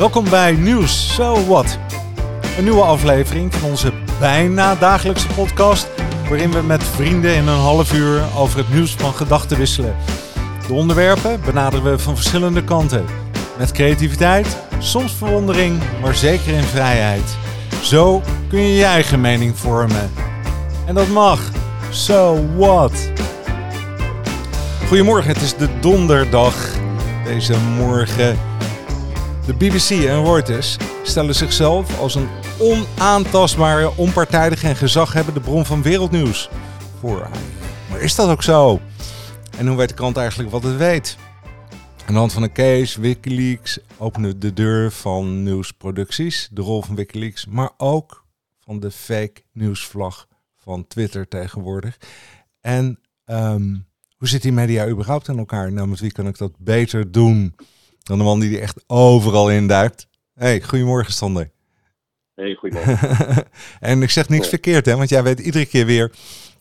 [0.00, 1.78] Welkom bij Nieuws So What.
[2.58, 5.88] Een nieuwe aflevering van onze bijna dagelijkse podcast,
[6.28, 9.96] waarin we met vrienden in een half uur over het nieuws van gedachten wisselen.
[10.66, 13.04] De onderwerpen benaderen we van verschillende kanten.
[13.58, 17.36] Met creativiteit, soms verwondering, maar zeker in vrijheid.
[17.82, 20.10] Zo kun je je eigen mening vormen.
[20.86, 21.40] En dat mag.
[21.90, 23.10] So what?
[24.88, 26.54] Goedemorgen, het is de donderdag.
[27.24, 28.49] Deze morgen.
[29.50, 36.48] De BBC en Reuters stellen zichzelf als een onaantastbare, onpartijdige en gezaghebbende bron van wereldnieuws
[36.98, 37.30] voor.
[37.90, 38.80] Maar is dat ook zo?
[39.58, 41.16] En hoe weet de krant eigenlijk wat het weet?
[42.06, 46.94] Aan de hand van een case, Wikileaks opende de deur van nieuwsproducties, de rol van
[46.94, 48.24] Wikileaks, maar ook
[48.58, 51.96] van de fake nieuwsvlag van Twitter tegenwoordig.
[52.60, 53.76] En ehm,
[54.16, 55.72] hoe zit die media überhaupt in elkaar?
[55.72, 57.54] Nou, wie kan ik dat beter doen
[58.02, 60.08] dan de man die er echt overal induikt?
[60.34, 61.50] Hey, goedemorgen Sander.
[62.34, 63.44] Hey, goedemorgen.
[63.80, 66.12] en ik zeg niks verkeerd, hè, want jij weet iedere keer weer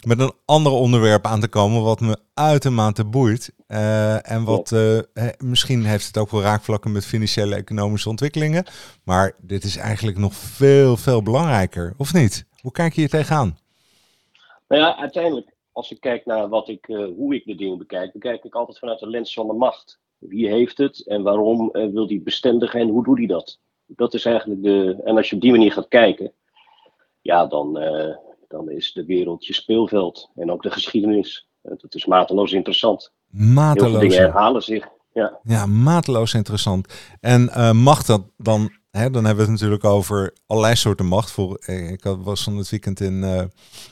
[0.05, 3.53] met een ander onderwerp aan te komen wat me uitermate boeit.
[3.67, 5.00] Uh, en wat uh,
[5.38, 8.66] misschien heeft het ook wel raakvlakken met financiële economische ontwikkelingen.
[9.03, 12.45] Maar dit is eigenlijk nog veel, veel belangrijker, of niet?
[12.61, 13.58] Hoe kijk je hier tegenaan?
[14.67, 18.13] Nou ja, uiteindelijk, als ik kijk naar wat ik, uh, hoe ik de dingen bekijk,
[18.13, 20.00] bekijk ik altijd vanuit de lens van de macht.
[20.20, 23.59] Wie heeft het en waarom wil die bestendigen en hoe doet hij dat?
[23.86, 25.02] Dat is eigenlijk de.
[25.03, 26.31] En als je op die manier gaat kijken,
[27.22, 27.80] ja, dan,
[28.47, 30.30] dan is de wereld je speelveld.
[30.36, 31.47] En ook de geschiedenis.
[31.62, 33.14] Dat is mateloos interessant.
[33.30, 33.81] Mateloos.
[33.81, 34.88] Heel veel dingen herhalen zich.
[35.14, 37.16] Ja, ja mateloos interessant.
[37.20, 41.31] En uh, mag dat dan, hè, dan hebben we het natuurlijk over allerlei soorten macht.
[41.31, 43.41] Voor, eh, ik was van het weekend in, uh,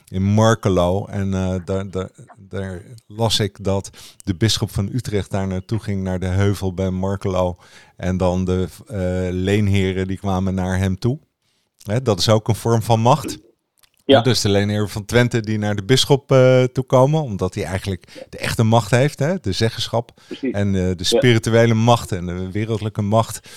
[0.07, 3.89] in Markelo en uh, daar, daar, daar, las ik dat
[4.23, 7.57] de bisschop van Utrecht daar naartoe ging, naar de heuvel bij Markelo.
[7.95, 8.67] En dan de
[9.31, 11.19] leenheren die kwamen naar hem toe.
[11.83, 13.37] Hè, dat is ook een vorm van macht.
[14.07, 14.21] Ja.
[14.21, 18.25] Dus de leenheer van Twente die naar de bisschop uh, toe komen, omdat hij eigenlijk
[18.29, 19.39] de echte macht heeft, hè?
[19.41, 20.53] de zeggenschap Precies.
[20.53, 21.79] en uh, de spirituele ja.
[21.79, 23.49] macht en de wereldlijke macht.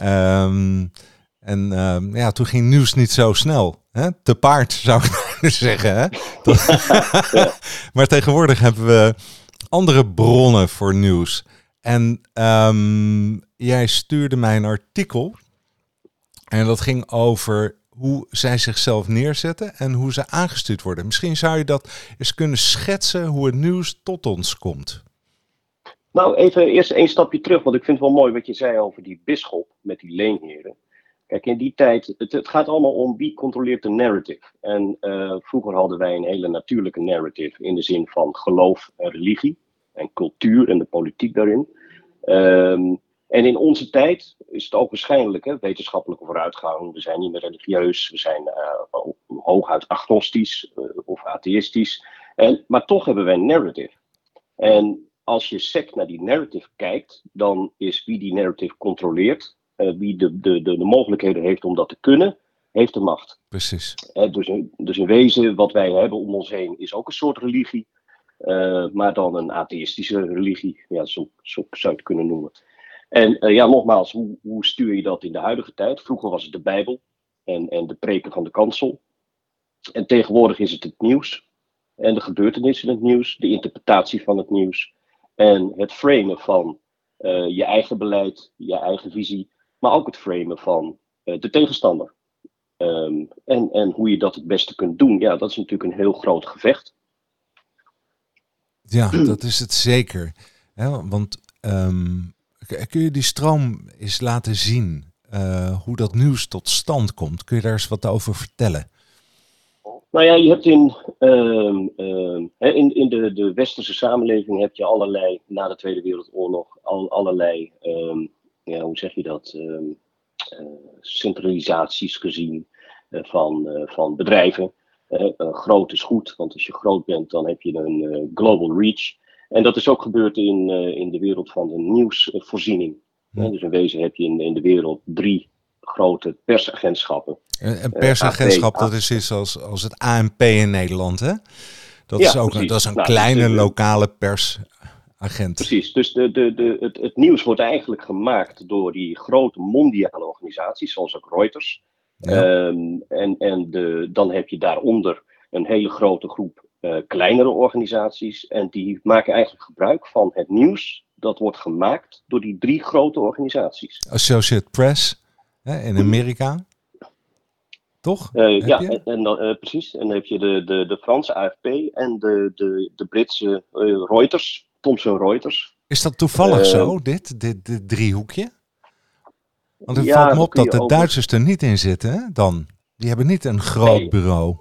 [0.00, 0.92] Um,
[1.40, 3.84] en um, ja, toen ging nieuws niet zo snel.
[3.92, 4.08] Hè?
[4.22, 5.02] Te paard zou
[5.40, 5.96] ik zeggen.
[5.96, 6.06] Hè?
[6.42, 7.52] ja.
[7.92, 9.14] maar tegenwoordig hebben we
[9.68, 11.44] andere bronnen voor nieuws.
[11.80, 15.36] En um, jij stuurde mij een artikel.
[16.44, 21.06] En dat ging over hoe zij zichzelf neerzetten en hoe ze aangestuurd worden.
[21.06, 25.02] Misschien zou je dat eens kunnen schetsen hoe het nieuws tot ons komt.
[26.16, 28.78] Nou, even eerst een stapje terug, want ik vind het wel mooi wat je zei
[28.78, 30.76] over die bisschop met die leenheren.
[31.26, 34.46] Kijk, in die tijd, het, gaat allemaal om wie controleert de narrative.
[34.60, 39.10] En uh, vroeger hadden wij een hele natuurlijke narrative in de zin van geloof en
[39.10, 39.58] religie
[39.92, 41.68] en cultuur en de politiek daarin.
[42.24, 46.92] Um, en in onze tijd is het ook waarschijnlijk hè, wetenschappelijke vooruitgang.
[46.92, 52.06] We zijn niet meer religieus, we zijn uh, hooguit agnostisch uh, of atheïstisch.
[52.34, 53.92] En, maar toch hebben wij een narrative.
[54.56, 59.92] En als je sec naar die narrative kijkt, dan is wie die narrative controleert, uh,
[59.98, 62.38] wie de, de, de, de, mogelijkheden heeft om dat te kunnen,
[62.70, 63.40] heeft de macht.
[63.48, 63.94] Precies.
[64.30, 67.86] dus, dus in wezen, wat wij hebben om ons heen, is ook een soort religie.
[68.92, 72.50] maar dan een atheïstische religie, ja, zo, zo zou je het kunnen noemen.
[73.08, 76.02] En uh, ja, nogmaals, hoe, hoe, stuur je dat in de huidige tijd?
[76.02, 77.02] Vroeger was het de Bijbel
[77.44, 79.00] en, en de preken van de kansel.
[79.92, 81.48] En tegenwoordig is het het nieuws
[81.94, 84.94] en de gebeurtenissen in het nieuws, de interpretatie van het nieuws
[85.36, 86.78] en het framen van
[87.18, 92.14] uh, je eigen beleid, je eigen visie, maar ook het framen van uh, de tegenstander.
[92.76, 95.98] Um, en, en hoe je dat het beste kunt doen, ja, dat is natuurlijk een
[95.98, 96.94] heel groot gevecht.
[98.82, 100.34] Ja, dat is het zeker.
[101.04, 102.36] Want um,
[102.66, 105.12] Kun je die stroom eens laten zien?
[105.34, 107.44] Uh, hoe dat nieuws tot stand komt?
[107.44, 108.90] Kun je daar eens wat over vertellen?
[110.10, 114.84] Nou ja, je hebt in, uh, uh, in, in de, de westerse samenleving heb je
[114.84, 118.26] allerlei, na de Tweede Wereldoorlog, al, allerlei, ehm,
[118.64, 119.94] ja, hoe zeg je dat, uh,
[121.00, 122.66] centralisaties gezien
[123.08, 124.72] eh, van, van bedrijven.
[125.38, 129.14] groot is goed, want als je groot bent, dan heb je een global reach.
[129.48, 132.96] En dat is ook gebeurd in, in de wereld van de nieuwsvoorziening.
[133.30, 133.48] Ja.
[133.48, 135.50] dus in wezen heb je in, in de wereld drie
[135.88, 137.38] grote persagentschappen.
[137.60, 141.32] Een, een persagentschap, dat is iets als, als het ANP in Nederland, hè?
[142.06, 145.54] Dat ja, is ook een, dat is een nou, kleine dus de, lokale persagent.
[145.54, 150.26] Precies, dus de, de, de, het, het nieuws wordt eigenlijk gemaakt door die grote mondiale
[150.26, 151.84] organisaties, zoals ook Reuters.
[152.16, 152.66] Ja.
[152.66, 156.64] Um, en en de, dan heb je daaronder een hele grote groep
[157.06, 158.46] kleinere organisaties.
[158.46, 163.20] En die maken eigenlijk gebruik van het nieuws dat wordt gemaakt door die drie grote
[163.20, 164.06] organisaties.
[164.10, 165.24] Associated Press
[165.66, 166.66] hè, in Amerika.
[168.00, 168.30] Toch?
[168.34, 169.94] Uh, ja, en, uh, precies.
[169.94, 174.04] En dan heb je de, de, de Franse AFP en de, de, de Britse uh,
[174.08, 175.76] Reuters, Thomson Reuters.
[175.86, 178.50] Is dat toevallig zo, dit, dit, dit driehoekje?
[179.76, 180.86] Want het ja, valt me op dat de.
[180.86, 182.66] Duitsers er niet in zitten, hè, dan.
[182.96, 184.08] Die hebben niet een groot nee.
[184.08, 184.56] bureau.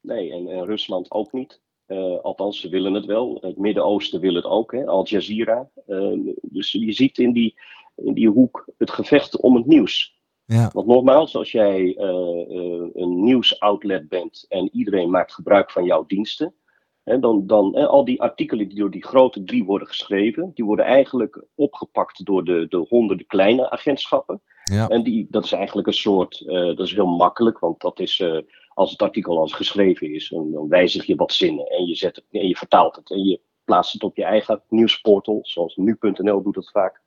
[0.00, 1.60] Nee, en, en, Rusland ook niet.
[2.22, 3.38] althans, ze willen het wel.
[3.40, 5.68] Het Midden-Oosten wil het ook, hè, Al Jazeera.
[6.42, 7.54] dus je ziet in die,
[7.96, 10.13] in die hoek het gevecht om het nieuws.
[10.46, 10.70] Ja.
[10.72, 16.54] Want nogmaals, als jij uh, een nieuwsoutlet bent en iedereen maakt gebruik van jouw diensten,
[17.02, 20.64] hè, dan, dan hè, al die artikelen die door die grote drie worden geschreven, die
[20.64, 24.42] worden eigenlijk opgepakt door de, de honderden kleine agentschappen.
[24.64, 24.88] Ja.
[24.88, 28.22] En die, dat is eigenlijk een soort, uh, dat is heel makkelijk, want dat is
[28.74, 32.16] als het artikel al geschreven is, dan, dan wijzig je wat zinnen en je, zet
[32.16, 36.42] het, en je vertaalt het en je plaatst het op je eigen nieuwsportal, zoals nu.nl
[36.42, 37.02] doet dat vaak.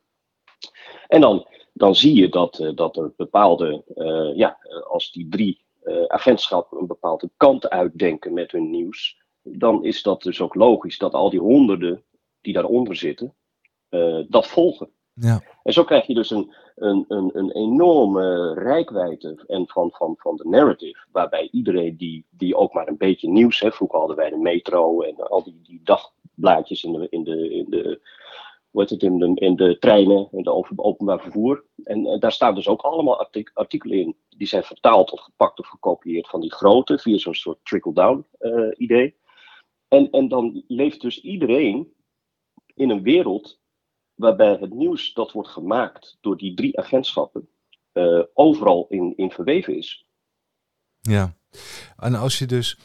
[1.08, 1.48] En dan
[1.78, 4.58] dan zie je dat, uh, dat er bepaalde, uh, ja,
[4.88, 10.22] als die drie uh, agentschappen een bepaalde kant uitdenken met hun nieuws, dan is dat
[10.22, 12.04] dus ook logisch dat al die honderden
[12.42, 13.34] die daaronder zitten,
[14.30, 14.90] dat volgen.
[15.14, 15.44] Ja.
[15.64, 20.36] En zo krijg je dus een, een, een, een enorme rijkwijde en van, van, van
[20.36, 24.30] de narrative, waarbij iedereen die, die ook maar een beetje nieuws heeft, vroeger hadden wij
[24.30, 28.02] de metro en al die, die dagblaadjes in de, in de, in de
[28.72, 31.66] wordt het, in de, in de treinen, in de openbaar vervoer.
[31.84, 34.16] En, en daar staan dus ook allemaal artik artikelen in.
[34.30, 38.72] Die zijn vertaald of gepakt of gekopieerd van die grote, via zo'n soort trickle-down uh,
[38.78, 39.16] idee.
[39.88, 41.94] En, en dan leeft dus iedereen
[42.74, 43.60] in een wereld
[44.14, 47.50] waarbij het nieuws dat wordt gemaakt door die drie agentschappen
[47.94, 50.06] uh, overal in, in verweven is.
[51.02, 51.38] Ja,
[51.98, 52.78] en als je dus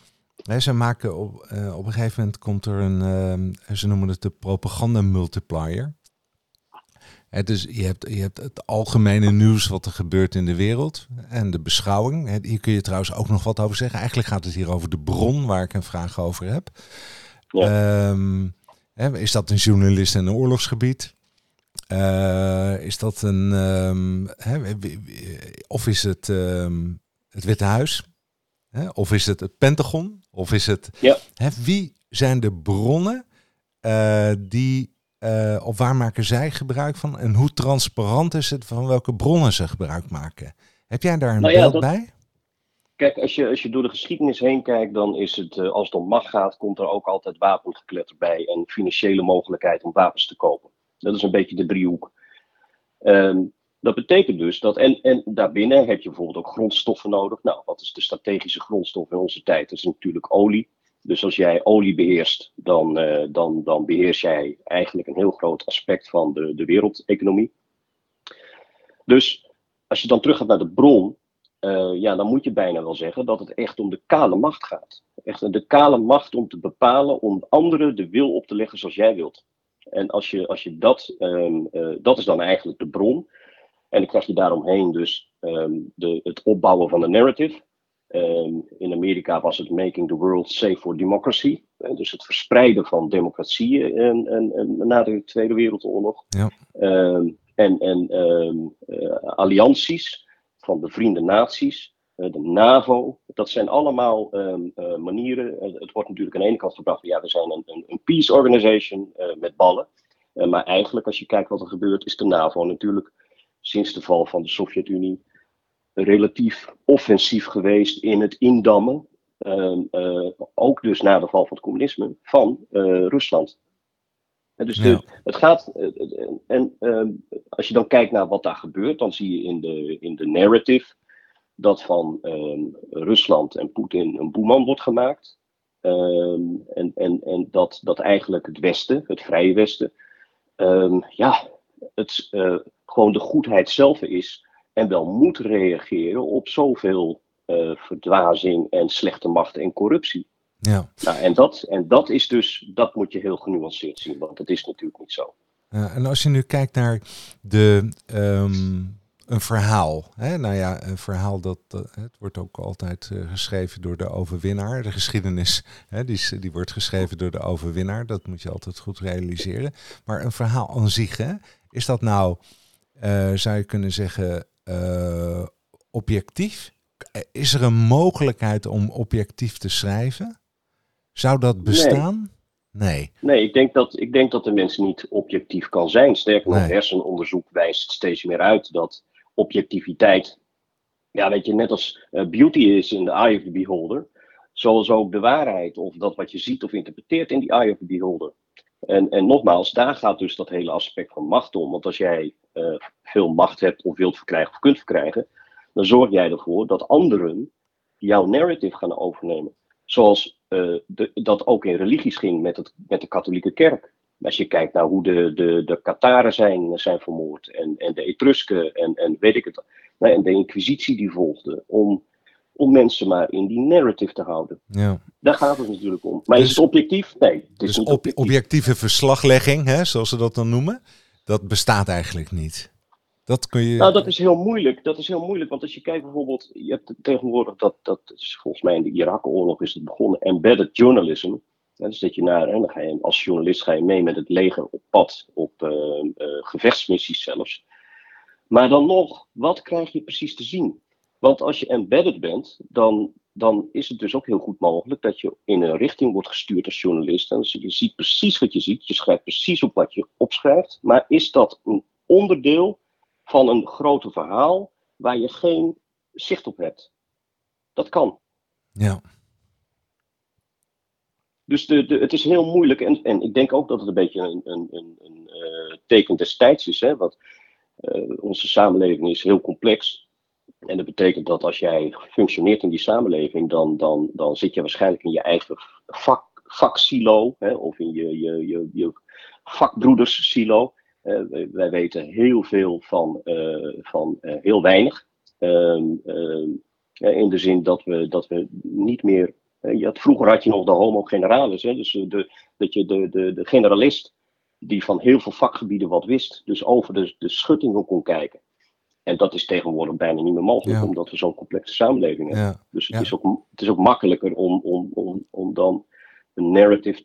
[0.59, 4.23] ze maken op, uh, op een gegeven moment komt er een, uh, ze noemen het
[4.23, 5.95] de propaganda multiplier.
[7.29, 11.07] Het dus je hebt, je hebt het algemene nieuws wat er gebeurt in de wereld
[11.29, 12.45] en de beschouwing.
[12.47, 13.99] Hier kun je trouwens ook nog wat over zeggen.
[13.99, 16.71] Eigenlijk gaat het hier over de bron waar ik een vraag over heb.
[17.49, 18.09] Ja.
[18.09, 18.55] Um,
[19.13, 21.15] is dat een journalist in een oorlogsgebied?
[21.89, 23.53] Uh, is dat een.
[23.53, 24.61] Um, hè,
[25.67, 28.12] of is het um, het Witte Huis?
[28.73, 28.89] Hè?
[28.89, 30.23] Of is het het Pentagon?
[30.31, 30.91] Of is het.
[31.01, 31.17] Ja.
[31.35, 33.27] Hè, wie zijn de bronnen
[33.81, 34.91] uh, die.
[35.19, 37.19] Uh, of waar maken zij gebruik van?
[37.19, 40.55] En hoe transparant is het van welke bronnen ze gebruik maken?
[40.87, 41.81] Heb jij daar een nou ja, beeld dat...
[41.81, 42.11] bij?
[42.97, 45.85] Kijk, als je, als je door de geschiedenis heen kijkt, dan is het, uh, als
[45.85, 50.27] het om macht gaat, komt er ook altijd wapengekletter bij en financiële mogelijkheid om wapens
[50.27, 50.71] te kopen.
[50.99, 52.13] Dat is een beetje de driehoek.
[52.99, 53.53] Um,
[53.83, 57.43] dat betekent dus dat, en, en daarbinnen heb je bijvoorbeeld ook grondstoffen nodig.
[57.43, 59.69] Nou, wat is de strategische grondstof in onze tijd?
[59.69, 60.69] Dat is natuurlijk olie.
[61.01, 65.67] Dus als jij olie beheerst, dan, uh, dan, dan beheers jij eigenlijk een heel groot
[65.67, 67.53] aspect van de, de wereldeconomie.
[69.05, 69.51] Dus
[69.87, 71.17] als je dan terug gaat naar de bron,
[71.61, 74.67] uh, ja, dan moet je bijna wel zeggen dat het echt om de kale macht
[74.67, 75.03] gaat.
[75.25, 78.95] Echt de kale macht om te bepalen, om anderen de wil op te leggen zoals
[78.95, 79.45] jij wilt.
[79.79, 83.29] En als je, als je dat, um, uh, dat is dan eigenlijk de bron.
[83.93, 87.61] En dan krijg je daaromheen dus um, de, het opbouwen van de narrative.
[88.09, 91.63] Um, in Amerika was het Making the World Safe for Democracy.
[91.79, 96.25] Uh, dus het verspreiden van democratieën en, en, en, na de Tweede Wereldoorlog.
[96.29, 96.51] Ja.
[96.81, 98.07] Um, en en
[98.87, 101.95] uh, allianties van bevriende naties.
[102.17, 103.19] Uh, de NAVO.
[103.27, 104.29] Dat zijn allemaal
[104.99, 105.57] manieren.
[105.61, 107.03] het wordt natuurlijk aan de ene kant gebracht.
[107.03, 109.89] Ja, we zijn een, een, een peace organization met ballen.
[110.33, 113.13] maar eigenlijk, als je kijkt wat er gebeurt, is de NAVO natuurlijk
[113.63, 115.23] sinds de val van de Sovjet-Unie
[115.93, 119.07] relatief offensief geweest in het indammen,
[119.39, 123.59] uh, uh, ook dus na de val van het communisme, van uh, Rusland.
[124.55, 125.03] En dus Ja.
[125.25, 127.11] het gaat, eh, en ehm,
[127.49, 130.27] als je dan kijkt naar wat daar gebeurt, dan zie je in de, in de
[130.27, 130.95] narrative
[131.55, 135.39] dat van ehm, Rusland en Poetin een boeman wordt gemaakt.
[135.81, 136.43] Ehm,
[136.75, 139.93] en en, en dat, dat eigenlijk het Westen, het Vrije Westen,
[140.57, 141.49] ehm, ja,
[141.95, 148.67] het eh, gewoon de goedheid zelf is en wel moet reageren op zoveel eh, verdwazing
[148.71, 150.27] en slechte macht en corruptie.
[150.59, 150.89] Ja.
[151.03, 154.49] Nou, en, dat, en dat is dus, dat moet je heel genuanceerd zien, want dat
[154.49, 155.35] is natuurlijk niet zo.
[155.69, 157.01] Ja, en als je nu kijkt naar
[157.41, 158.83] de, ehm,
[159.27, 160.05] een verhaal.
[160.17, 160.39] Hè?
[160.39, 164.83] Nou ja, een verhaal dat, dat- het wordt ook altijd eh, geschreven door de overwinnaar.
[164.83, 168.07] De geschiedenis hè, die, is- die wordt geschreven door de overwinnaar.
[168.07, 169.73] Dat moet je altijd goed realiseren.
[170.05, 171.33] Maar een verhaal aan zich, hè?
[171.73, 172.37] Is dat nou,
[172.93, 175.47] eh, zou je kunnen zeggen, eh,
[175.91, 176.73] objectief?
[177.33, 180.41] Is er een mogelijkheid om objectief te schrijven?
[181.13, 182.31] Zou dat bestaan?
[182.71, 183.13] Nee.
[183.21, 186.17] Nee, ik, denk dat, ik denk dat de mens niet objectief kan zijn.
[186.17, 190.39] Sterker nog, hersenonderzoek wijst steeds meer uit dat objectiviteit,
[191.11, 194.07] ja, weet je, net als uh, beauty is in the eye of the beholder,
[194.53, 197.79] zoals ook de waarheid of dat wat je ziet of interpreteert in die eye of
[197.79, 198.33] the beholder.
[198.87, 201.71] En, en nogmaals, daar gaat dus dat hele aspect van macht om.
[201.71, 205.27] Want als jij uh, veel macht hebt of wilt verkrijgen of kunt verkrijgen,
[205.75, 207.51] dan zorg jij ervoor dat anderen
[207.97, 209.55] jouw narrative gaan overnemen.
[209.85, 213.93] Zoals de, dat ook in religies ging met, het, met de katholieke kerk.
[214.21, 218.05] Als je kijkt naar hoe de, de, de Kataren zijn, zijn vermoord en, en de
[218.05, 219.65] Etrusken en, en weet ik het.
[219.99, 221.65] Nou, en de Inquisitie die volgde.
[221.67, 222.05] Om,
[222.53, 224.61] om mensen maar in die narrative te houden.
[224.67, 225.01] Ja.
[225.21, 226.21] Daar gaat het natuurlijk om.
[226.25, 227.15] Maar is dus- het objectief?
[227.19, 227.35] Nee.
[227.35, 228.15] Het is dus niet objectief.
[228.15, 230.83] objectieve verslaglegging, hè, zoals ze dat dan noemen,
[231.25, 232.73] dat bestaat eigenlijk niet.
[233.25, 233.77] Dat kun je...
[233.77, 234.85] Nou, dat is heel moeilijk.
[234.85, 238.39] Dat is heel moeilijk, want als je kijkt bijvoorbeeld, je hebt tegenwoordig dat, dat is
[238.43, 241.35] volgens mij in de Irak-oorlog is het begonnen, embedded journalism.
[241.77, 244.29] dus dat je naar, en dan ga je als journalist ga je mee met het
[244.29, 247.65] leger op pad, op uh, uh, gevechtsmissies zelfs.
[248.47, 250.83] Maar dan nog, wat krijg je precies te zien?
[251.23, 255.21] Want als je embedded bent, dan, dan is het dus ook heel goed mogelijk dat
[255.21, 257.31] je in een richting wordt gestuurd als journalist.
[257.31, 260.79] En dus je ziet precies wat je ziet, je schrijft precies op wat je opschrijft.
[260.81, 262.79] Maar is dat een onderdeel
[263.25, 265.79] van een groter verhaal waar je geen
[266.13, 266.93] zicht op hebt?
[267.73, 268.19] Dat kan.
[268.73, 269.01] Ja.
[271.45, 272.81] Dus de, de, het is heel moeilijk.
[272.81, 276.17] En, en ik denk ook dat het een beetje een, een, een, een uh, teken
[276.17, 276.81] destijds is.
[276.81, 276.97] Hè?
[276.97, 277.17] Want
[277.81, 280.11] uh, onze samenleving is heel complex.
[280.67, 284.61] En dat betekent dat als jij functioneert in die samenleving, dan, dan, dan zit je
[284.61, 285.57] waarschijnlijk in je eigen
[285.87, 288.93] vak, vaksilo, hè, of in je, je, je, je
[289.45, 290.75] vakbroederssilo.
[291.03, 295.07] Uh, wij weten heel veel van, uh, van uh, heel weinig.
[295.39, 296.51] Ehm, ehm,
[296.93, 299.35] in de zin dat we, dat we niet meer.
[299.61, 303.09] je had, vroeger had je nog de homo generalis, hè, dus de, dat je de,
[303.09, 304.15] de, de generalist
[304.59, 308.41] die van heel veel vakgebieden wat wist, dus over de, de schuttingen kon kijken.
[309.03, 312.61] En dat is tegenwoordig bijna niet meer mogelijk, omdat we zo'n complexe samenleving hebben.
[312.71, 315.85] Dus het, is ook, het is ook makkelijker om, om, om, om dan
[316.35, 317.05] een narrative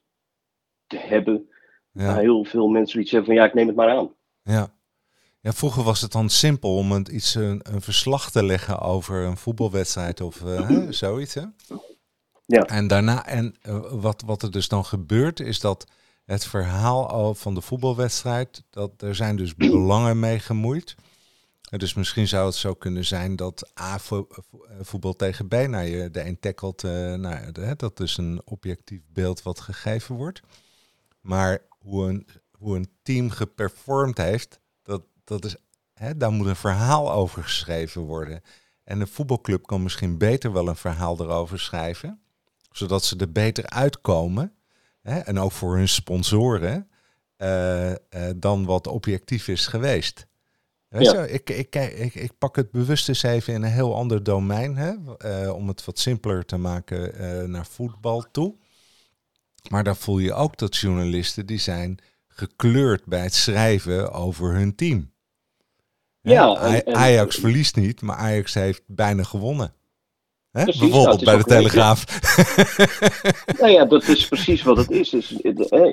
[0.87, 1.49] te hebben.
[1.91, 4.13] Waar heel veel mensen iets hebben van ja, ik neem het maar aan.
[4.43, 4.75] Ja.
[5.39, 9.25] Ja, vroeger was het dan simpel om een, iets, een, een verslag te leggen over
[9.25, 11.33] een voetbalwedstrijd of uh, zoiets.
[11.33, 11.43] Hè?
[12.45, 12.61] Ja.
[12.61, 15.87] En daarna, en uh, wat, wat er dus dan gebeurt, is dat
[16.25, 20.95] het verhaal van de voetbalwedstrijd, dat er zijn dus belangen mee gemoeid.
[21.67, 23.99] Dus misschien zou het zo kunnen zijn dat A
[24.81, 29.43] voetbal tegen B, nou je de een tackelt, uh, nou, dat is een objectief beeld
[29.43, 30.41] wat gegeven wordt.
[31.21, 35.55] Maar hoe een, hoe een team geperformed heeft, dat, dat is,
[35.93, 38.41] hè, daar moet een verhaal over geschreven worden.
[38.83, 42.21] En een voetbalclub kan misschien beter wel een verhaal erover schrijven,
[42.71, 44.53] zodat ze er beter uitkomen.
[45.01, 46.89] Hè, en ook voor hun sponsoren,
[48.35, 50.27] dan wat objectief is geweest.
[50.89, 51.21] Weet ja.
[51.21, 54.75] je, ik, ik, ik, ik, pak het bewust eens even in een heel ander domein,
[54.75, 54.93] hè,
[55.25, 58.55] uh, om het wat simpeler te maken uh, naar voetbal toe.
[59.69, 64.75] Maar daar voel je ook dat journalisten die zijn gekleurd bij het schrijven over hun
[64.75, 65.11] team.
[66.21, 69.73] Ja, en, en, Ajax verliest niet, maar Ajax heeft bijna gewonnen.
[70.51, 70.63] Hè?
[70.63, 72.05] Precies, Bijvoorbeeld nou, bij de Telegraaf.
[73.59, 75.13] nou ja, dat is precies wat het is.
[75.13, 75.31] Is,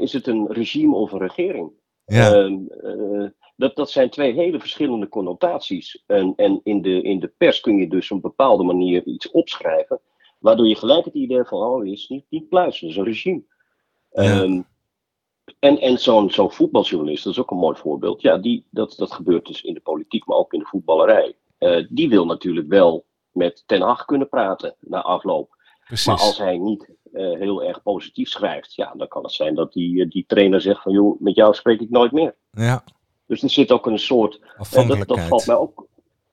[0.01, 1.71] is het een regime of een regering?
[2.05, 2.35] Ja.
[2.35, 2.51] Uh,
[2.83, 6.03] uh, dat, dat zijn twee hele verschillende connotaties.
[6.07, 9.31] En, en in, de, in de pers kun je dus op een bepaalde manier iets
[9.31, 10.01] opschrijven,
[10.39, 13.43] waardoor je gelijk het idee van, oh, is niet, niet pluis, dat is een regime.
[14.11, 14.41] Ja.
[14.41, 14.67] Um,
[15.59, 18.21] en en zo'n zo'n voetbaljournalist, dat is ook een mooi voorbeeld.
[18.23, 21.37] Ja, die, dat, dat gebeurt dus in de politiek, maar ook in de voetballerij.
[21.59, 25.57] Uh, die wil natuurlijk wel met Ten Hag kunnen praten na afloop.
[25.87, 26.07] Precies.
[26.07, 29.73] Maar als hij niet uh, heel erg positief schrijft, ja, dan kan het zijn dat
[29.73, 32.35] die, die trainer zegt van, joh, met jou spreek ik nooit meer.
[32.51, 32.85] Ja.
[33.26, 34.40] Dus er zit ook een soort.
[34.73, 35.87] En dat, dat valt mij ook.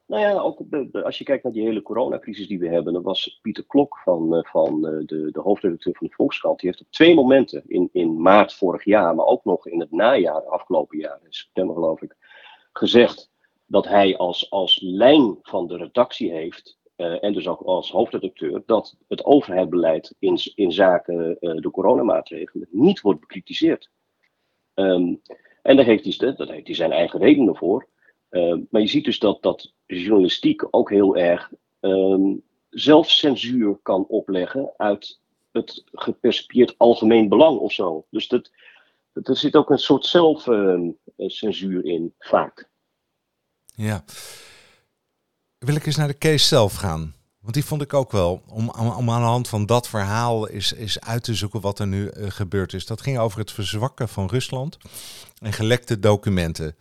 [0.05, 2.93] Nou ja, ook de, de, als je kijkt naar die hele coronacrisis die we hebben,
[2.93, 6.59] dan was Pieter Klok van, uh, van uh, de, de hoofdredacteur van de Volkskrant.
[6.59, 9.91] Die heeft op twee momenten, in, in maart vorig jaar, maar ook nog in het
[9.91, 12.15] najaar, afgelopen jaar, in september geloof ik,
[12.73, 13.31] gezegd
[13.65, 18.63] dat hij als, als lijn van de redactie heeft, uh, en dus ook als hoofdredacteur,
[18.65, 23.89] dat het overheidsbeleid in, in zaken de coronamaatregelen niet wordt bekritiseerd.
[24.73, 25.21] Um,
[25.61, 27.87] en daar heeft hij, heeft hij zijn eigen redenen voor.
[28.31, 34.73] Uh, maar je ziet dus dat, dat journalistiek ook heel erg um, zelfcensuur kan opleggen
[34.77, 35.19] uit
[35.51, 38.05] het gepercipieerd algemeen belang of zo.
[38.09, 38.51] Dus dat,
[39.13, 42.69] dat, er zit ook een soort zelfcensuur uh, in, vaak.
[43.65, 44.03] Ja.
[45.57, 47.13] Wil ik eens naar de case zelf gaan?
[47.41, 48.41] Want die vond ik ook wel.
[48.47, 51.87] Om, om aan de hand van dat verhaal is, is uit te zoeken wat er
[51.87, 52.85] nu uh, gebeurd is.
[52.85, 54.77] Dat ging over het verzwakken van Rusland
[55.39, 56.75] en gelekte documenten.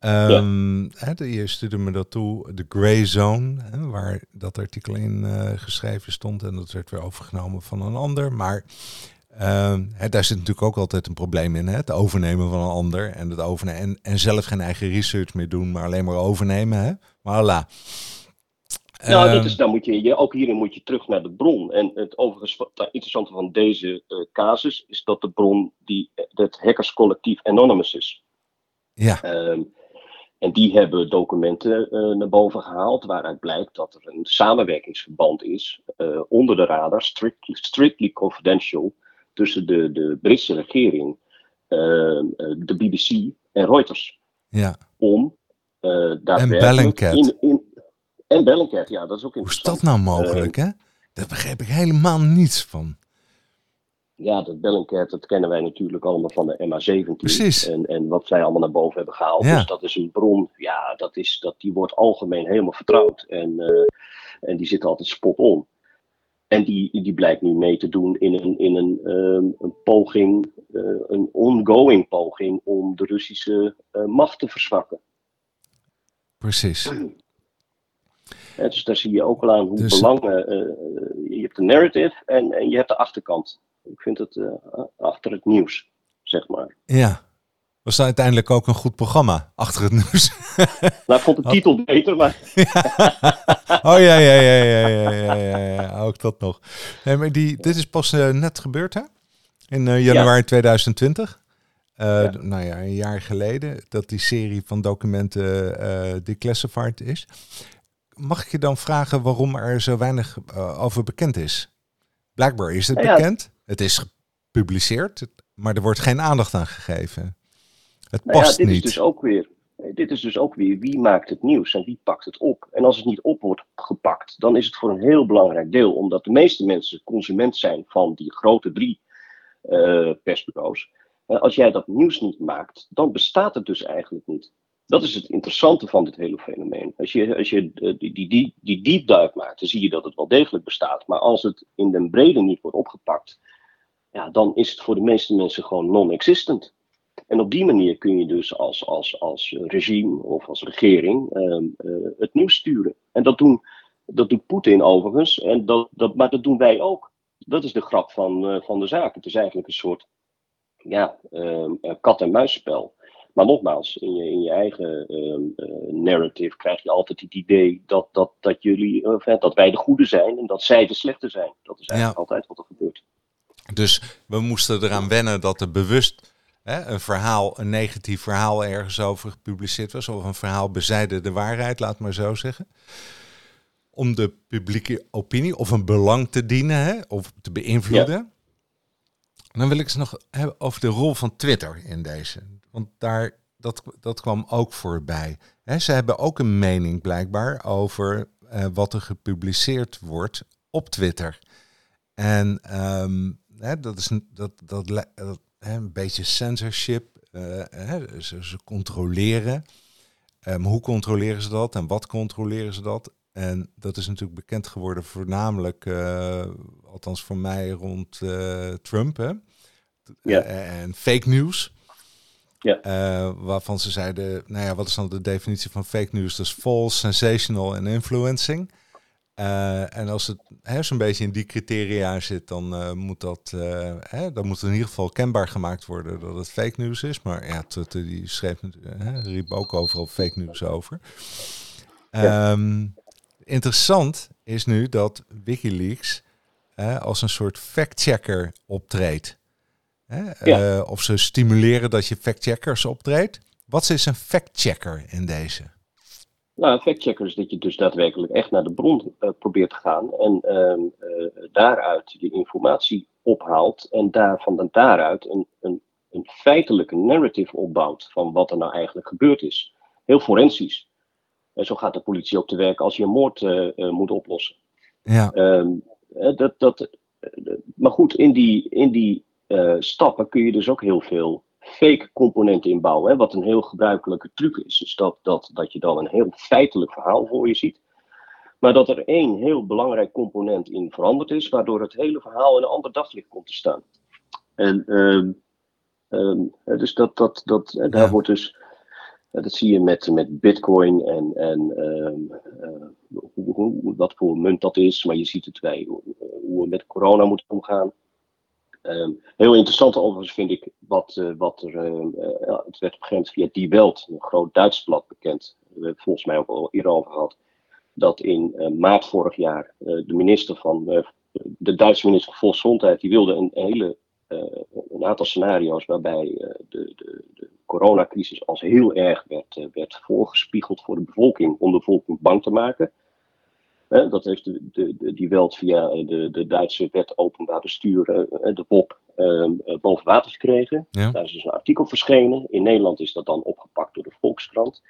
[0.00, 0.90] Um, ja.
[0.94, 5.50] hè, je stuurde me dat toe, de Grey Zone, hè, waar dat artikel in uh,
[5.56, 6.42] geschreven stond.
[6.42, 8.32] En dat werd weer overgenomen van een ander.
[8.32, 8.64] Maar
[9.40, 11.66] uh, hè, daar zit natuurlijk ook altijd een probleem in.
[11.66, 11.76] Hè?
[11.76, 15.48] Het overnemen van een ander en, het overnemen, en, en zelf geen eigen research meer
[15.48, 16.78] doen, maar alleen maar overnemen.
[16.78, 16.92] Hè?
[17.22, 17.68] Maar voilà.
[19.06, 21.72] Nou, dat is, dan moet je, ook hierin moet je terug naar de bron.
[21.72, 26.58] En het overigens het interessante van deze uh, casus is dat de bron die het
[26.60, 28.24] hackerscollectief Anonymous is.
[28.94, 29.48] Ja.
[29.48, 29.72] Um,
[30.42, 35.80] en die hebben documenten uh, naar boven gehaald waaruit blijkt dat er een samenwerkingsverband is
[35.96, 38.94] uh, onder de radar, strictly, strictly confidential,
[39.32, 41.16] tussen de, de Britse regering,
[41.68, 42.22] uh,
[42.58, 44.20] de BBC en Reuters.
[44.48, 44.76] Ja.
[44.98, 45.36] Om
[46.22, 47.61] daadwerkelijk en in, in,
[48.32, 50.68] en Bellingcat, ja, dat is ook Hoe is dat nou mogelijk, hè?
[51.12, 52.96] Daar begrijp ik helemaal niets van.
[54.14, 57.16] Ja, dat Bellingcat, dat kennen wij natuurlijk allemaal van de MA17.
[57.16, 57.66] Precies.
[57.66, 59.44] En, en wat zij allemaal naar boven hebben gehaald.
[59.44, 59.56] Ja.
[59.56, 63.24] Dus dat is een bron, ja, dat is, dat, die wordt algemeen helemaal vertrouwd.
[63.28, 63.84] En, uh,
[64.40, 65.66] en die zit altijd spot on.
[66.52, 70.52] En die, die blijkt nu mee te doen in een, in een, um, een poging,
[70.72, 75.00] uh, een ongoing poging om de Russische uh, macht te verzwakken.
[76.38, 76.90] Precies.
[78.56, 80.00] Dus daar zie je ook al aan hoe dus...
[80.00, 80.46] belangen.
[81.28, 83.60] je hebt de narrative en, en je hebt de achterkant.
[83.84, 84.48] Ik vind het uh,
[84.98, 85.90] achter het nieuws,
[86.22, 86.76] zeg maar.
[86.84, 87.22] Ja.
[87.82, 90.32] Was dat uiteindelijk ook een goed programma, achter het nieuws?
[91.06, 92.36] nou, ik vond de titel beter, maar...
[93.82, 96.60] oh ja, ja, ja, ja, ja, ja, ja, ja, ook dat nog.
[97.04, 99.00] Nee, maar die, dit is pas uh, net gebeurd, hè?
[99.68, 100.44] In uh, januari ja.
[100.44, 101.40] 2020.
[101.94, 102.30] Ja.
[102.40, 107.26] Nou ja, een jaar geleden, dat die serie van documenten declassified is.
[108.24, 110.38] Mag ik je dan vragen waarom er zo weinig
[110.78, 111.72] over bekend is?
[112.34, 113.50] Blijkbaar is het ja, bekend.
[113.64, 117.36] Het is gepubliceerd, maar er wordt geen aandacht aan gegeven.
[118.10, 118.84] Het nou past ja, dit niet.
[118.84, 119.48] Is dus ook weer,
[119.94, 122.68] dit is dus ook weer wie maakt het nieuws en wie pakt het op.
[122.70, 125.92] En als het niet op wordt gepakt, dan is het voor een heel belangrijk deel,
[125.92, 129.00] omdat de meeste mensen consument zijn van die grote drie
[129.62, 130.90] uh, persbureaus.
[131.26, 134.52] Uh, als jij dat nieuws niet maakt, dan bestaat het dus eigenlijk niet.
[134.86, 136.92] Dat is het interessante van dit hele fenomeen.
[136.96, 140.04] Als je, als je die, die, die, die deep dive maakt, dan zie je dat
[140.04, 141.06] het wel degelijk bestaat.
[141.06, 143.40] Maar als het in den brede niet wordt opgepakt,
[144.10, 146.74] ja, dan is het voor de meeste mensen gewoon non-existent.
[147.26, 151.60] En op die manier kun je dus als, als, als regime of als regering uh,
[151.78, 152.94] uh, het nieuws sturen.
[153.12, 153.60] En dat, doen,
[154.04, 157.12] dat doet Poetin overigens, en dat, dat, maar dat doen wij ook.
[157.38, 159.14] Dat is de grap van, uh, van de zaak.
[159.14, 160.06] Het is eigenlijk een soort
[160.76, 161.18] ja,
[162.00, 162.94] kat-en-muisspel.
[163.32, 168.08] Maar nogmaals, in je, in je eigen uh, narrative krijg je altijd het idee dat,
[168.12, 171.52] dat, dat, jullie, uh, dat wij de goede zijn en dat zij de slechte zijn.
[171.62, 172.24] Dat is eigenlijk ja.
[172.24, 173.02] altijd wat er gebeurt.
[173.74, 179.00] Dus we moesten eraan wennen dat er bewust hè, een verhaal, een negatief verhaal ergens
[179.00, 182.68] over gepubliceerd was, of een verhaal bezijde de waarheid, laat maar zo zeggen.
[183.90, 188.14] Om de publieke opinie of een belang te dienen hè, of te beïnvloeden.
[188.14, 188.30] Ja.
[189.52, 192.42] Dan wil ik ze nog hebben over de rol van Twitter in deze.
[192.72, 195.36] Want daar, dat, dat kwam ook voorbij.
[195.62, 201.38] He, ze hebben ook een mening blijkbaar over uh, wat er gepubliceerd wordt op Twitter.
[202.14, 207.10] En um, he, dat is dat, dat, dat he, een beetje censorship.
[207.32, 207.62] Uh,
[208.18, 209.64] ze, ze, controleren.
[210.48, 213.12] Um, hoe controleren ze dat en wat controleren ze dat?
[213.32, 216.46] En dat is natuurlijk bekend geworden voornamelijk, uh,
[216.84, 218.18] althans voor mij, rond
[218.82, 219.16] Trump.
[219.16, 219.32] Hè?
[220.22, 220.40] Ja.
[220.40, 221.72] en fake news.
[222.62, 222.78] Ja.
[222.86, 226.36] Uh, waarvan ze zeiden, nou ja, wat is dan de definitie van fake news?
[226.36, 228.72] Dat is false, sensational en influencing.
[229.34, 230.38] Uh, en als het
[230.86, 233.52] zo'n beetje in die criteria zit, dan uh, moet dat,
[234.00, 237.22] hè, dan moet het in ieder geval kenbaar gemaakt worden dat het fake news is.
[237.22, 238.58] Maar ja, die schreef,
[239.22, 241.00] riep ook overal fake news over.
[242.10, 242.94] Um,
[243.44, 246.22] interessant is nu dat WikiLeaks
[246.98, 249.40] als een soort fact-checker optreedt.
[250.12, 250.50] Hè?
[250.50, 250.76] Ja.
[250.76, 253.40] Uh, of ze stimuleren dat je factcheckers optreedt.
[253.66, 255.62] Wat is een factchecker in deze?
[256.54, 259.76] Nou, een factchecker is dat je dus daadwerkelijk echt naar de bron uh, probeert te
[259.76, 266.96] gaan en uh, daaruit je informatie ophaalt en daar, van daaruit een, een, een feitelijke
[266.96, 269.74] narrative opbouwt van wat er nou eigenlijk gebeurd is.
[270.04, 270.88] Heel forensisch.
[271.54, 273.40] En zo gaat de politie ook te werk als je een moord
[273.76, 274.56] moet oplossen.
[275.02, 275.30] Ja.
[275.30, 275.70] Ehm,
[276.36, 276.88] dat, dat,
[277.74, 282.10] maar goed, in die, in die uh, stappen kun je dus ook heel veel fake
[282.12, 283.10] componenten inbouwen.
[283.10, 284.78] Hè, wat een heel gebruikelijke truc is.
[284.78, 287.80] Dus dat, dat, dat je dan een heel feitelijk verhaal voor je ziet.
[288.58, 292.62] Maar dat er één heel belangrijk component in veranderd is, waardoor het hele verhaal in
[292.62, 293.82] een ander daglicht komt te staan.
[294.54, 295.32] En ehm,
[296.08, 298.56] ehm, dus dat, dat, dat, daar wordt dus,
[299.30, 302.80] dat zie je met, met Bitcoin en, en uh,
[303.34, 305.84] hoe, wat voor munt dat is, maar je ziet het bij
[306.42, 307.92] hoe we met corona moeten omgaan.
[308.82, 313.48] Um, heel interessant overigens vind ik wat, uh, wat er, uh, het werd begrensd via
[313.52, 315.56] Die Welt, een groot Duits blad bekend.
[315.60, 317.36] We hebben het volgens mij ook al eerder over gehad.
[317.94, 323.34] Dat in maart vorig jaar de minister van, de Duitse minister van Volksgezondheid, die wilde
[323.34, 323.96] een hele,
[324.88, 326.24] een aantal scenario's waarbij
[326.68, 331.78] de, de, de, coronacrisis als heel erg werd, werd voorgespiegeld voor de bevolking, om de
[331.78, 332.92] bevolking bang te maken
[333.92, 338.64] dat heeft de, de, die Welt via de, de Duitse wet openbaar bestuur, uh, de
[338.68, 340.86] WOP, ehm, eh, boven water gekregen.
[340.90, 342.46] Daar is dus een artikel verschenen.
[342.50, 344.82] In Nederland is dat dan opgepakt door de Volkskrant.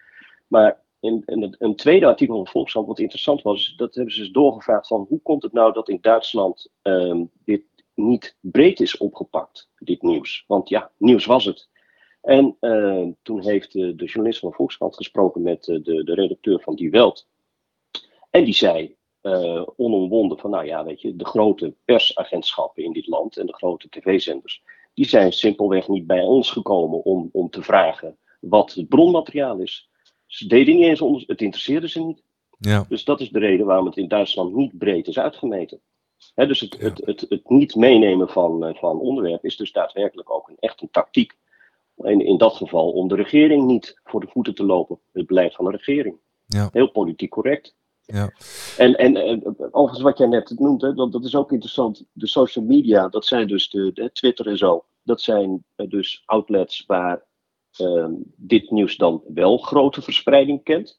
[0.46, 4.20] Maar in, in een tweede artikel van de Volkskrant, wat interessant was, dat hebben ze
[4.20, 7.62] dus doorgevraagd van hoe komt het nou dat in Duitsland ehm, dit
[7.94, 10.44] niet breed is opgepakt, dit nieuws.
[10.46, 11.68] Want ja, nieuws was het.
[12.20, 16.60] En ehm, toen heeft de, de journalist van de Volkskrant gesproken met de, de redacteur
[16.60, 17.30] van Die Welt.
[18.32, 23.06] En die zei uh, onomwonden van, nou ja, weet je, de grote persagentschappen in dit
[23.06, 24.62] land en de grote tv-zenders,
[24.94, 29.88] die zijn simpelweg niet bij ons gekomen om, om te vragen wat het bronmateriaal is.
[30.26, 32.22] Ze deden niet eens het interesseerde ze niet.
[32.58, 32.84] Ja.
[32.88, 35.80] Dus dat is de reden waarom het in Duitsland niet breed is uitgemeten.
[36.34, 40.48] dus het, het, het, het, niet meenemen van, uh, van onderwerp is dus daadwerkelijk ook
[40.48, 41.32] een, echt een tactiek.
[41.96, 45.54] En in dat geval om de regering niet voor de voeten te lopen, het beleid
[45.54, 46.16] van de regering.
[46.46, 46.68] Ja.
[46.72, 47.74] Heel politiek correct.
[48.04, 48.32] Ja.
[48.76, 52.04] En, en, en overigens wat jij net noemde, dat, dat is ook interessant.
[52.12, 54.84] De social media, dat zijn dus de, de Twitter en zo.
[55.02, 57.22] Dat zijn eh, dus outlets waar
[57.72, 60.98] ehm, dit nieuws dan wel grote verspreiding kent.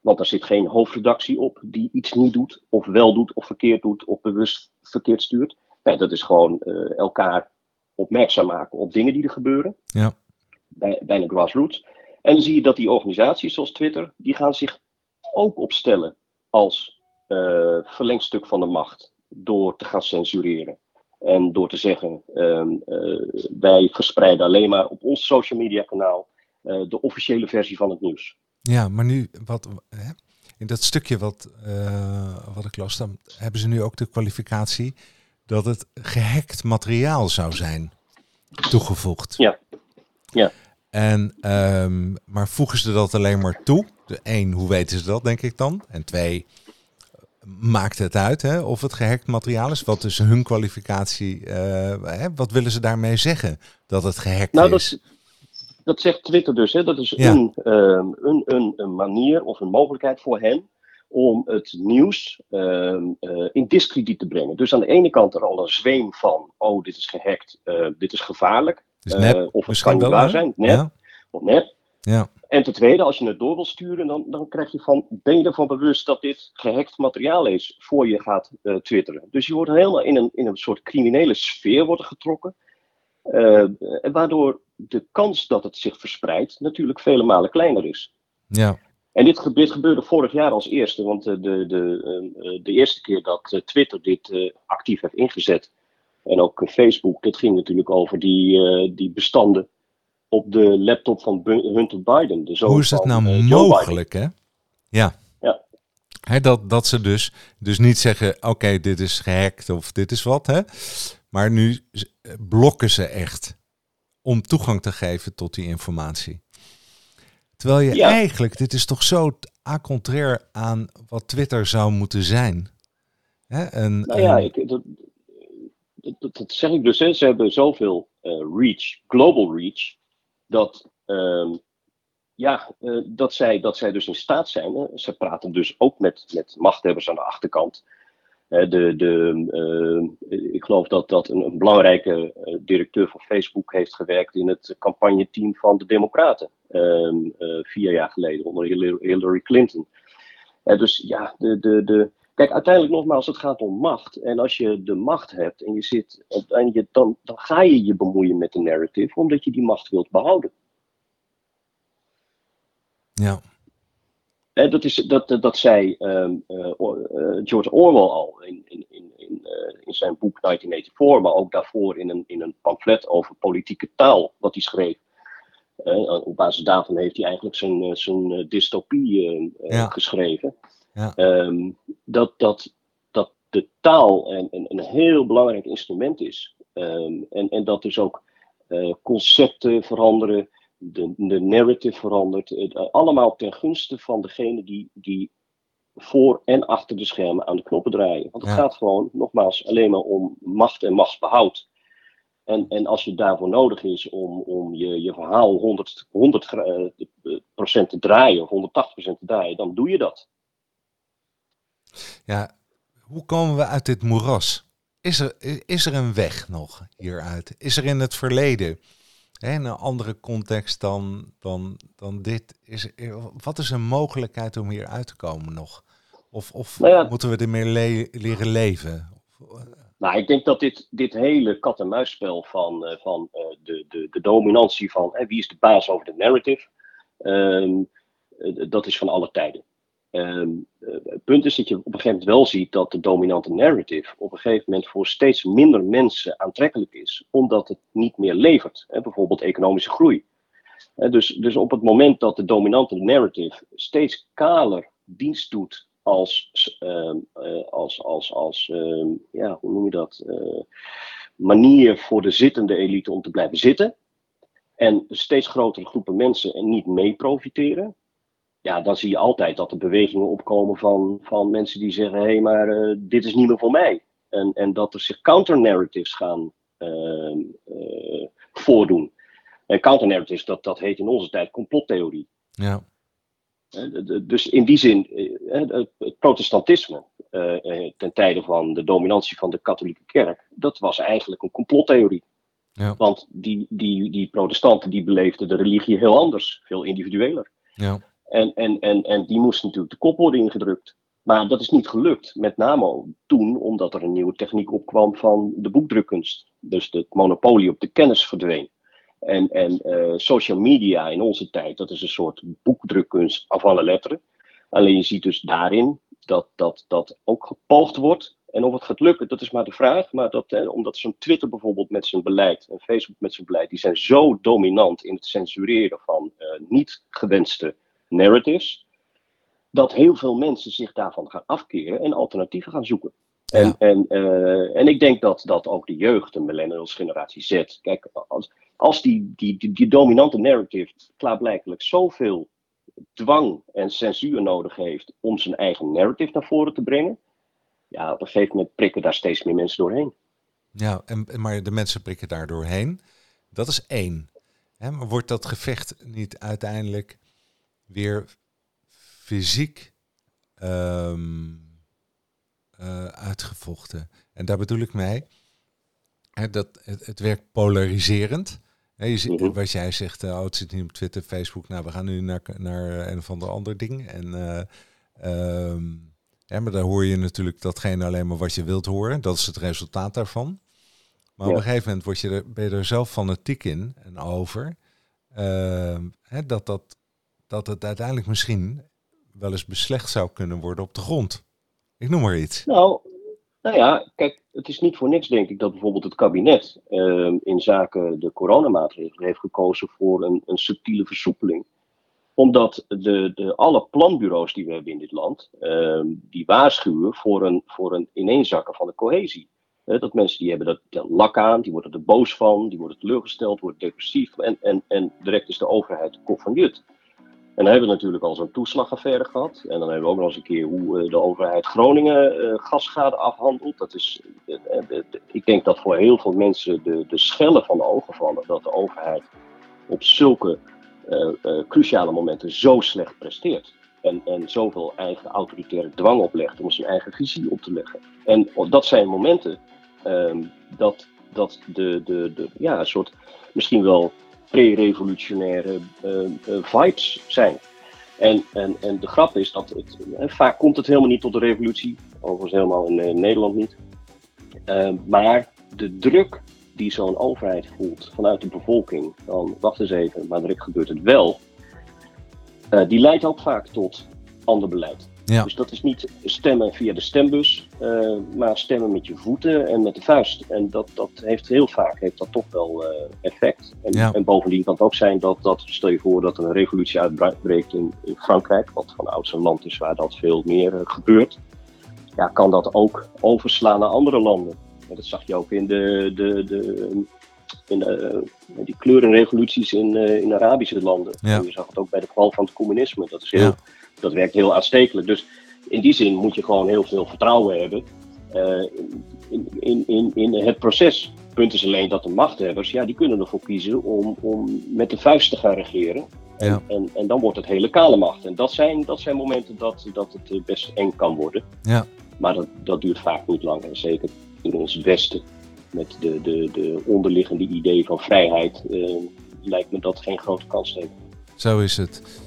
[0.00, 3.82] Want daar zit geen hoofdredactie op die iets niet doet, of wel doet, of verkeerd
[3.82, 5.56] doet, of bewust verkeerd stuurt.
[5.82, 7.50] Nee, dat is gewoon uh, elkaar
[7.94, 9.76] opmerkzaam maken op dingen die er gebeuren.
[9.86, 10.16] Ja.
[10.68, 11.84] Bij, bijna grassroots.
[12.22, 14.80] En dan zie je dat die organisaties zoals Twitter, die gaan zich
[15.32, 16.16] ook opstellen
[16.50, 20.78] als uh, verlengstuk van de macht door te gaan censureren.
[21.18, 23.22] En door te zeggen, uh, uh,
[23.60, 26.28] wij verspreiden alleen maar op ons social media kanaal
[26.62, 28.36] de officiële versie van het nieuws.
[28.60, 30.10] Ja, maar nu, wat, hè?
[30.58, 31.48] in dat stukje wat,
[32.54, 34.94] wat ik las, dan hebben ze nu ook de kwalificatie
[35.46, 37.92] dat het gehackt materiaal zou zijn
[38.50, 39.34] toegevoegd.
[39.36, 39.58] Ja.
[40.32, 40.52] ja.
[40.90, 43.86] En, um, maar voegen ze dat alleen maar toe?
[44.10, 45.82] De één, hoe weten ze dat, denk ik dan?
[45.88, 46.46] En twee,
[47.60, 49.82] maakt het uit hè, of het gehackt materiaal is?
[49.82, 51.40] Wat is hun kwalificatie?
[51.40, 51.54] Uh,
[52.02, 54.90] hè, wat willen ze daarmee zeggen dat het gehackt nou, is?
[54.90, 55.00] Dat,
[55.84, 56.72] dat zegt Twitter dus.
[56.72, 56.84] Hè?
[56.84, 60.68] Dat is een, um, een, een, een, manier of een mogelijkheid voor hen
[61.08, 64.56] om het nieuws um, uh, in discrediet te brengen.
[64.56, 67.86] Dus aan de ene kant er al een zweem van, oh, dit is gehackt, uh,
[67.98, 68.82] dit is gevaarlijk.
[69.00, 70.92] Dus nep, of het kan waar zijn, nep, ja.
[71.30, 71.74] of nep.
[72.00, 72.28] Ja.
[72.50, 75.38] En ten tweede, als je het door wil sturen, dan, dan krijg je van, ben
[75.38, 79.28] je ervan bewust dat dit gehackt materiaal is voor je gaat uh, twitteren.
[79.30, 82.54] Dus je wordt helemaal in een, in een soort criminele sfeer wordt getrokken.
[83.24, 83.64] Uh,
[84.12, 88.14] waardoor de kans dat het zich verspreidt natuurlijk vele malen kleiner is.
[88.46, 88.78] Ja.
[89.12, 93.22] En dit, dit gebeurde vorig jaar als eerste, want de, de, de, de eerste keer
[93.22, 95.70] dat Twitter dit actief heeft ingezet,
[96.24, 99.68] en ook Facebook, dat ging natuurlijk over die, die bestanden
[100.30, 102.44] op de laptop van Hunter Biden.
[102.44, 104.26] De Hoe is het nou uh, mogelijk, hè?
[104.88, 105.14] Ja.
[105.40, 106.40] ja.
[106.40, 110.46] Dat, dat ze dus, dus niet zeggen, oké, dit is gehackt of dit is wat,
[110.46, 110.60] hè?
[111.28, 111.78] Maar nu
[112.48, 113.58] blokken ze echt
[114.22, 116.40] om toegang te geven tot die informatie.
[117.56, 119.38] Terwijl je eigenlijk, dit is toch zo
[119.68, 122.68] a contraire aan wat Twitter zou moeten zijn.
[123.46, 123.64] Hè?
[123.64, 124.82] En, nou ja, ik, dat,
[125.94, 126.98] dat, dat, zeg ik dus.
[126.98, 127.12] Hè.
[127.12, 129.98] Ze hebben zoveel uh, reach, global reach,
[130.50, 131.54] dat, uh,
[132.34, 134.74] ja, uh, dat, zij, dat zij dus in staat zijn.
[134.74, 134.86] Hè?
[134.94, 137.84] Ze praten dus ook met, met machthebbers aan de achterkant.
[138.48, 143.94] De, de, ehm, ik geloof dat, dat een, een belangrijke eh, directeur van Facebook heeft
[143.94, 146.50] gewerkt in het campagneteam van de Democraten.
[146.68, 147.16] Ehm,
[147.62, 148.64] vier jaar geleden onder
[149.00, 149.86] Hillary Clinton.
[150.62, 152.10] dus ja, de, de, de,
[152.40, 154.16] Kijk, uiteindelijk nogmaals, het gaat om macht.
[154.16, 157.84] En als je de macht hebt en je zit, en je, dan, dan ga je
[157.84, 160.52] je bemoeien met de narrative, omdat je die macht wilt behouden.
[163.12, 163.40] Ja.
[164.52, 166.70] En dat, is, dat, dat zei um, uh,
[167.44, 171.98] George Orwell al in, in, in, in, uh, in zijn boek 1984, maar ook daarvoor
[171.98, 174.96] in een, in een pamflet over politieke taal, wat hij schreef.
[176.24, 179.86] op basis daarvan heeft hij eigenlijk zijn, zijn dystopie ja.
[179.86, 180.54] geschreven.
[180.92, 181.14] Ja.
[181.14, 181.70] Ehm,
[182.04, 182.74] dat, dat,
[183.10, 186.56] dat de taal een, een, een heel belangrijk instrument is.
[186.72, 188.22] Ehm, en, en dat dus ook
[188.68, 192.50] uh, concepten veranderen, de, de narrative verandert.
[192.50, 195.30] Uh, allemaal ten gunste van degene die, die
[195.94, 198.28] voor en achter de schermen aan de knoppen draaien.
[198.30, 201.68] Want het gaat gewoon, nogmaals, alleen maar om macht en machtsbehoud.
[202.44, 206.10] En, en als je daarvoor nodig is om, om je, je verhaal 100, 100%
[207.22, 210.28] uh, te draaien of 180% te draaien, dan doe je dat.
[212.24, 212.50] Ja,
[213.00, 214.68] hoe komen we uit dit moeras?
[215.00, 215.34] Is er,
[215.66, 217.54] is er een weg nog hieruit?
[217.58, 218.78] Is er in het verleden,
[219.32, 222.88] hè, in een andere context dan, dan, dan dit, is,
[223.42, 225.84] wat is een mogelijkheid om hier uit te komen nog?
[226.30, 229.08] Of, of nou moeten we ermee le leren leven?
[229.98, 234.20] Nou, ik denk dat dit, dit hele kat-en-muisspel van, uh, van uh, de, de, de
[234.20, 236.68] dominantie van wie is de baas over de narrative,
[237.18, 237.90] um,
[238.68, 239.64] dat is van alle tijden.
[240.10, 244.14] Het punt is dat je op een gegeven moment wel ziet dat de dominante narrative
[244.18, 248.84] op een gegeven moment voor steeds minder mensen aantrekkelijk is, omdat het niet meer levert.
[248.88, 250.24] Hè, bijvoorbeeld economische groei.
[250.94, 257.14] dus, dus op het moment dat de dominante narrative steeds kaler dienst doet als, uh,
[257.70, 260.22] als, als, als uh, ja, hoe noem je dat?
[260.26, 260.60] Uh,
[261.34, 263.94] manier voor de zittende elite om te blijven zitten.
[264.74, 267.96] En steeds grotere groepen mensen en niet mee profiteren.
[268.60, 272.24] Ja, dan zie je altijd dat er bewegingen opkomen van, van mensen die zeggen: hé,
[272.24, 274.04] hey, maar uh, dit is niet meer voor mij.
[274.28, 277.38] En, en dat er zich counter-narratives gaan ehm,
[278.52, 279.12] voordoen.
[279.66, 282.28] En counter-narratives, dat, dat heet in onze tijd complottheorie.
[282.50, 282.84] Ja.
[284.22, 285.06] Dus in die zin,
[285.48, 285.68] eh,
[285.98, 290.98] het protestantisme eh, eh, ten tijde van de dominantie van de katholieke kerk, dat was
[290.98, 292.22] eigenlijk een complottheorie.
[292.72, 292.94] Ja.
[292.96, 297.50] Want die, die, die protestanten die beleefden de religie heel anders, veel individueler.
[297.74, 297.98] Ja.
[298.30, 300.96] En, en, en, en die moesten natuurlijk de kop worden ingedrukt.
[301.22, 305.52] Maar dat is niet gelukt, met name toen omdat er een nieuwe techniek opkwam van
[305.56, 306.50] de boekdrukkunst.
[306.58, 308.70] Dus het monopolie op de kennis verdween.
[309.18, 313.82] En, en uh, social media in onze tijd, dat is een soort boekdrukkunst af alle
[313.82, 314.20] letteren.
[314.68, 318.38] Alleen je ziet dus daarin dat dat, dat ook gepoogd wordt.
[318.50, 320.12] En of het gaat lukken, dat is maar de vraag.
[320.12, 323.70] Maar dat, eh, omdat zo'n Twitter bijvoorbeeld met zijn beleid en Facebook met zijn beleid,
[323.70, 327.76] die zijn zo dominant in het censureren van uh, niet gewenste
[328.10, 328.86] narratives,
[329.70, 333.12] dat heel veel mensen zich daarvan gaan afkeren en alternatieven gaan zoeken.
[333.52, 337.64] En, en, uh, en ik denk dat, dat ook de jeugd, de millennials generatie Z,
[337.80, 342.48] kijk, als, als die, die, die, die dominante narrative klaarblijkelijk zoveel
[343.12, 347.18] dwang en censuur nodig heeft om zijn eigen narrative naar voren te brengen,
[347.88, 350.14] ja, op een gegeven moment prikken daar steeds meer mensen doorheen.
[350.70, 353.00] Ja, en, maar de mensen prikken daar doorheen.
[353.48, 354.30] Dat is één.
[354.78, 357.18] Maar wordt dat gevecht niet uiteindelijk
[357.92, 358.36] weer
[359.24, 359.92] fysiek
[360.62, 361.78] um,
[362.80, 364.10] uh, uitgevochten?
[364.32, 365.24] En daar bedoel ik mee
[366.40, 368.60] hè, dat het, het werkt polariserend.
[368.96, 369.52] je ziet, mhm.
[369.52, 371.68] Wat jij zegt, uh, oh, het zit niet op Twitter, Facebook.
[371.68, 374.08] Nou, we gaan nu naar, naar een of ander ander ding.
[374.08, 376.12] En, uh, um,
[376.46, 379.20] ja, maar daar hoor je natuurlijk datgene alleen maar wat je wilt horen.
[379.20, 380.60] Dat is het resultaat daarvan.
[381.34, 384.18] Maar op een gegeven moment word je er, ben je er zelf fanatiek in en
[384.18, 384.76] over.
[385.38, 386.96] Uh, hè, dat, dat,
[387.50, 388.82] dat het uiteindelijk misschien
[389.32, 391.44] wel eens beslecht zou kunnen worden op de grond.
[391.98, 392.64] Ik noem maar iets.
[392.64, 393.00] Nou,
[393.62, 397.34] nou ja, kijk, het is niet voor niks denk ik dat bijvoorbeeld het kabinet uh,
[397.42, 401.64] in zaken de coronamaatregelen heeft gekozen voor een, een subtiele versoepeling.
[402.34, 407.46] Omdat de, de, alle planbureaus die we hebben in dit land, uh, die waarschuwen voor
[407.46, 409.48] een, voor een ineenzakken van de cohesie.
[409.84, 412.98] dat mensen die hebben dat, dat lak aan, die worden er boos van, die worden
[412.98, 416.82] teleurgesteld, worden depressief en, en, en direct is de overheid kop van jut.
[417.54, 419.64] En dan hebben we natuurlijk al zo'n toeslagaffaire gehad.
[419.68, 422.52] En dan hebben we ook nog eens een keer hoe eh, de overheid Groningen uh,
[422.54, 423.78] gasschade afhandelt.
[423.78, 424.58] Dat is, uh,
[425.26, 428.44] ik denk dat voor heel veel mensen de, de schellen van de ogen vallen.
[428.46, 429.22] Dat de overheid
[429.86, 430.58] op zulke
[431.68, 433.74] cruciale momenten zo slecht presteert.
[434.00, 438.00] En, en zoveel eigen autoritaire dwang oplegt om zijn eigen visie op te leggen.
[438.24, 439.58] En dat zijn momenten
[440.02, 440.42] ehm,
[440.76, 443.12] dat, dat de, de, de, ja, een soort
[443.52, 444.12] misschien wel
[444.50, 446.28] pre-revolutionaire uh,
[446.62, 447.58] vibes zijn.
[448.18, 449.96] En, en, en de grap is dat het,
[450.30, 453.76] vaak komt het helemaal niet tot de revolutie, overigens helemaal in Nederland niet.
[455.06, 456.42] maar de druk
[456.74, 461.02] die zo'n overheid voelt vanuit de bevolking, dan wacht eens even, maar direct gebeurt het
[461.02, 461.40] wel,
[462.88, 464.06] die leidt ook vaak tot
[464.44, 465.08] ander beleid.
[465.30, 465.44] Ja.
[465.44, 469.82] Dus dat is niet stemmen via de stembus, uh, maar stemmen met je voeten en
[469.82, 470.44] met de vuist.
[470.48, 472.88] En dat, dat heeft heel vaak heeft dat toch wel uh,
[473.20, 473.74] effect.
[473.82, 474.12] En, ja.
[474.12, 477.00] en, bovendien kan het ook zijn dat, dat, stel je voor dat er een revolutie
[477.00, 480.80] uitbreekt in, in Frankrijk, wat van ouds een land is waar dat veel meer uh,
[480.84, 481.38] gebeurt.
[482.16, 484.54] Ja, kan dat ook overslaan naar andere landen.
[484.88, 487.04] En dat zag je ook in de, de, de
[487.66, 487.84] in
[488.64, 491.12] die kleurenrevoluties in, in Arabische landen.
[491.20, 491.36] Ja.
[491.36, 493.06] En je zag het ook bij de val van het communisme.
[493.10, 493.54] Dat is heel, ja
[494.00, 495.06] dat werkt heel aanstekelijk.
[495.06, 495.24] Dus
[495.68, 497.84] in die zin moet je gewoon heel veel vertrouwen hebben
[498.34, 498.66] uh,
[499.28, 501.12] in, in, in, in het proces.
[501.34, 504.98] Punt is alleen dat de machthebbers, ja, die kunnen ervoor kiezen om, om met de
[504.98, 506.04] vuist te gaan regeren.
[506.38, 508.24] En, en, en, dan wordt het hele kale macht.
[508.24, 511.42] En dat zijn, dat zijn momenten dat, dat het eh, best eng kan worden.
[511.62, 511.86] Ja.
[512.16, 513.62] Maar dat, dat duurt vaak niet lang.
[513.62, 514.08] En zeker
[514.42, 515.20] in ons Westen,
[515.70, 518.96] met de, de, de onderliggende idee van vrijheid, uh,
[519.42, 520.96] lijkt me dat geen grote kans te hebben.
[521.36, 522.19] Zo is het.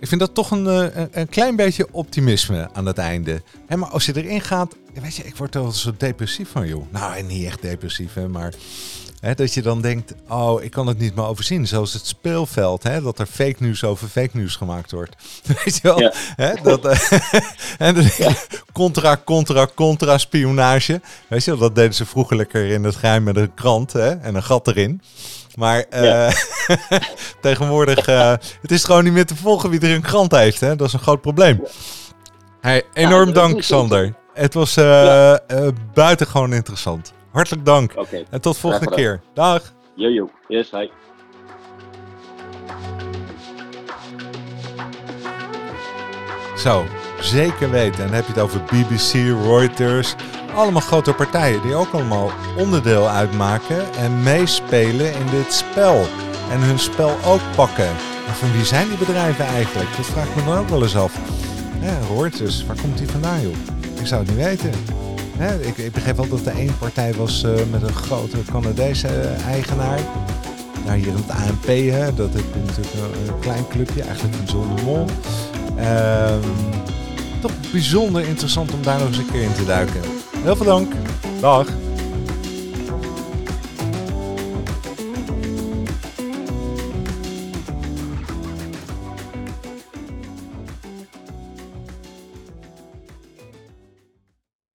[0.00, 3.42] Ik vind dat toch een, eh, een, een klein beetje optimisme aan het einde.
[3.68, 6.92] maar als je erin gaat, weet je, ik word er wel zo depressief van, joh.
[6.92, 8.54] Nou, niet echt depressief, hè, maar
[9.34, 11.66] dat je dan denkt, oh, ik kan het niet meer overzien.
[11.66, 15.16] Zoals het speelveld, hè, dat er fake news over fake news gemaakt wordt.
[15.64, 16.00] Weet je wel?
[16.00, 16.12] Ja.
[16.62, 17.12] dat, uh,
[17.88, 18.32] en dan ja.
[18.72, 21.00] contra, contra, contra spionage.
[21.28, 24.10] Weet je wel, dat deden ze vroeger lekker in het geheim met een krant hè,
[24.10, 25.00] en een gat erin.
[25.56, 26.30] Maar uh,
[27.40, 28.30] tegenwoordig, uh,
[28.62, 30.60] het is gewoon niet meer te volgen wie er een krant heeft.
[30.60, 30.76] Hè?
[30.76, 31.62] Dat is een groot probleem.
[32.60, 34.14] Hey, enorm dank, Sander.
[34.32, 35.34] Het was uh,
[35.94, 37.12] buitengewoon interessant.
[37.32, 37.92] Hartelijk dank.
[37.96, 38.26] Okay.
[38.30, 39.20] En tot volgende keer.
[39.34, 39.72] Dag.
[39.94, 40.30] Jojo.
[40.48, 40.88] Yes, hi.
[46.56, 46.84] Zo,
[47.20, 48.00] zeker weten.
[48.00, 49.12] En dan heb je het over BBC,
[49.44, 50.14] Reuters,
[50.56, 56.06] allemaal grote partijen die ook allemaal onderdeel uitmaken en meespelen in dit spel.
[56.50, 57.90] En hun spel ook pakken.
[58.26, 59.96] Maar van wie zijn die bedrijven eigenlijk?
[59.96, 61.12] Dat vraag ik me dan ook wel eens af.
[61.80, 63.54] Ja, Reuters, waar komt die vandaan joh?
[64.00, 64.70] Ik zou het niet weten.
[65.60, 69.46] ik, ik, begreep wel dat er één partij was uh, met een grote Canadese uh,
[69.46, 70.00] eigenaar.
[70.84, 74.74] Nou, hier in het ANP, hè, dat is natuurlijk een, een, klein clubje, eigenlijk John
[74.74, 75.04] de Mol.
[75.76, 76.40] Ehm,
[77.40, 80.15] toch bijzonder interessant om daar nog eens een keer in te duiken.
[80.46, 80.92] Heel veel dank.
[81.40, 81.85] Dag.